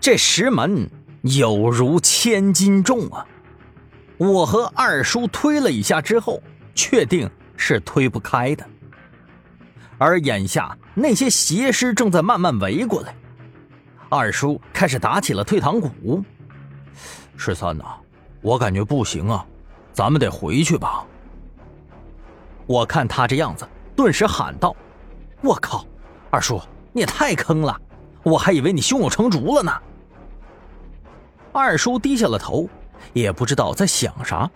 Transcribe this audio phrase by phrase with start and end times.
[0.00, 0.88] 这石门
[1.22, 3.26] 有如千斤重啊！
[4.16, 6.42] 我和二叔推了一下之后，
[6.74, 8.64] 确定是推不开的。
[9.98, 13.14] 而眼下那些邪师正在慢慢围过来，
[14.08, 16.24] 二叔开始打起了退堂鼓。
[17.36, 17.84] 十三呐，
[18.40, 19.44] 我感觉不行啊，
[19.92, 21.04] 咱们得回去吧。
[22.66, 24.74] 我看他这样子，顿时喊道
[25.42, 25.84] ：“我靠，
[26.30, 26.58] 二叔
[26.92, 27.78] 你也太坑了！
[28.22, 29.72] 我还以为你胸有成竹了呢。”
[31.52, 32.68] 二叔低下了头，
[33.12, 34.48] 也不知道在想啥。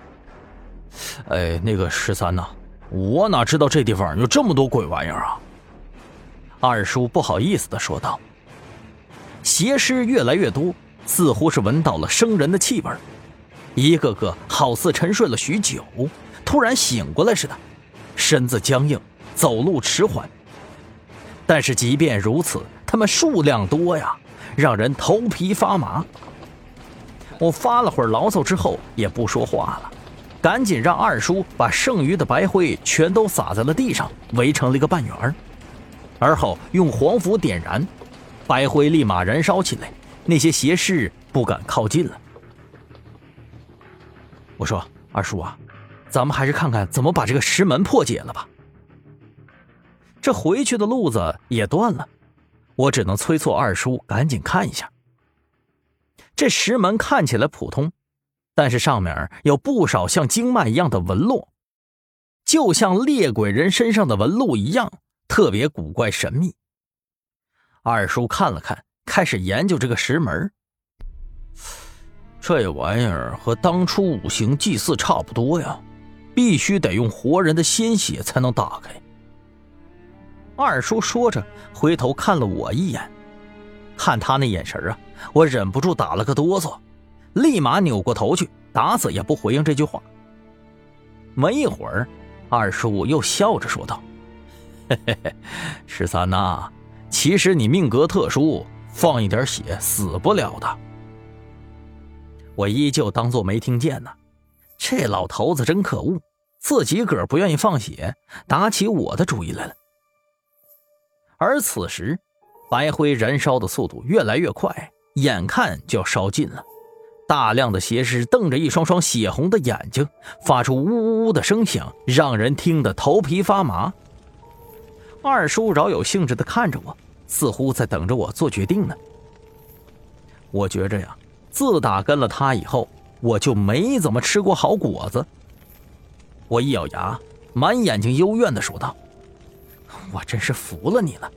[1.28, 2.46] 哎，那个十三呐，
[2.90, 5.38] 我哪知道这地方有这么多鬼玩意儿啊！
[6.60, 8.18] 二叔不好意思的说道。
[9.42, 10.72] 邪尸越来越多，
[11.04, 12.90] 似乎是闻到了生人的气味，
[13.74, 15.84] 一个个好似沉睡了许久，
[16.44, 17.56] 突然醒过来似的。
[18.16, 18.98] 身子僵硬，
[19.34, 20.28] 走路迟缓。
[21.44, 24.14] 但是即便如此，他们数量多呀，
[24.56, 26.04] 让人头皮发麻。
[27.38, 29.92] 我发了会儿牢骚之后，也不说话了，
[30.40, 35.34] 赶紧让二叔把剩余的白灰全都撒在了地上，围成了一个半圆
[36.18, 37.86] 而后用黄符点燃，
[38.46, 39.92] 白灰立马燃烧起来，
[40.24, 42.18] 那些邪尸不敢靠近了。
[44.56, 45.58] 我说：“二叔啊。”
[46.08, 48.46] 咱们还是看看怎么把这个石门破解了吧。
[50.22, 52.08] 这回去的路子也断了，
[52.76, 54.88] 我只能催促二叔赶紧看一下。
[56.36, 57.92] 这石门看起来普通，
[58.54, 61.52] 但是上面有不少像经脉一样的纹络，
[62.44, 64.92] 就像猎鬼人身上的纹路一样，
[65.28, 66.54] 特别古怪神秘。
[67.82, 70.50] 二叔看了看，开始研究这个石门。
[72.40, 75.80] 这玩意儿和当初五行祭祀差不多呀。
[76.36, 78.90] 必须得用活人的鲜血才能打开。
[80.56, 81.40] 二叔说着，
[81.72, 83.08] 回头看了我一眼，
[83.96, 84.98] 看他那眼神啊，
[85.32, 86.76] 我忍不住打了个哆嗦，
[87.34, 90.02] 立马扭过头去，打死也不回应这句话。
[91.34, 92.06] 没一会儿，
[92.48, 94.00] 二叔又笑着说道
[94.88, 95.34] ：“嘿嘿嘿，
[95.86, 96.70] 十三呐，
[97.10, 100.78] 其实你命格特殊，放一点血死不了的。”
[102.54, 104.10] 我依旧当做没听见呢。
[104.78, 106.20] 这老头子真可恶，
[106.60, 108.14] 自己个儿不愿意放血，
[108.46, 109.74] 打起我的主意来了。
[111.36, 112.16] 而此时，
[112.70, 116.62] 白灰燃烧的速度越来越快，眼看就要烧尽了。
[117.26, 120.06] 大量的邪尸瞪着一双双血红的眼睛，
[120.44, 123.92] 发出呜呜呜的声响，让人听得头皮发麻。
[125.22, 128.94] 二叔饶有兴致地看着我，似乎在等着我做决定呢。
[130.50, 131.16] 我觉着呀，
[131.50, 132.88] 自打跟了他以后。
[133.20, 135.24] 我就没怎么吃过好果子。
[136.46, 137.18] 我一咬牙，
[137.54, 138.94] 满眼睛幽怨的说道
[140.12, 141.32] ：“我真是服了你了。”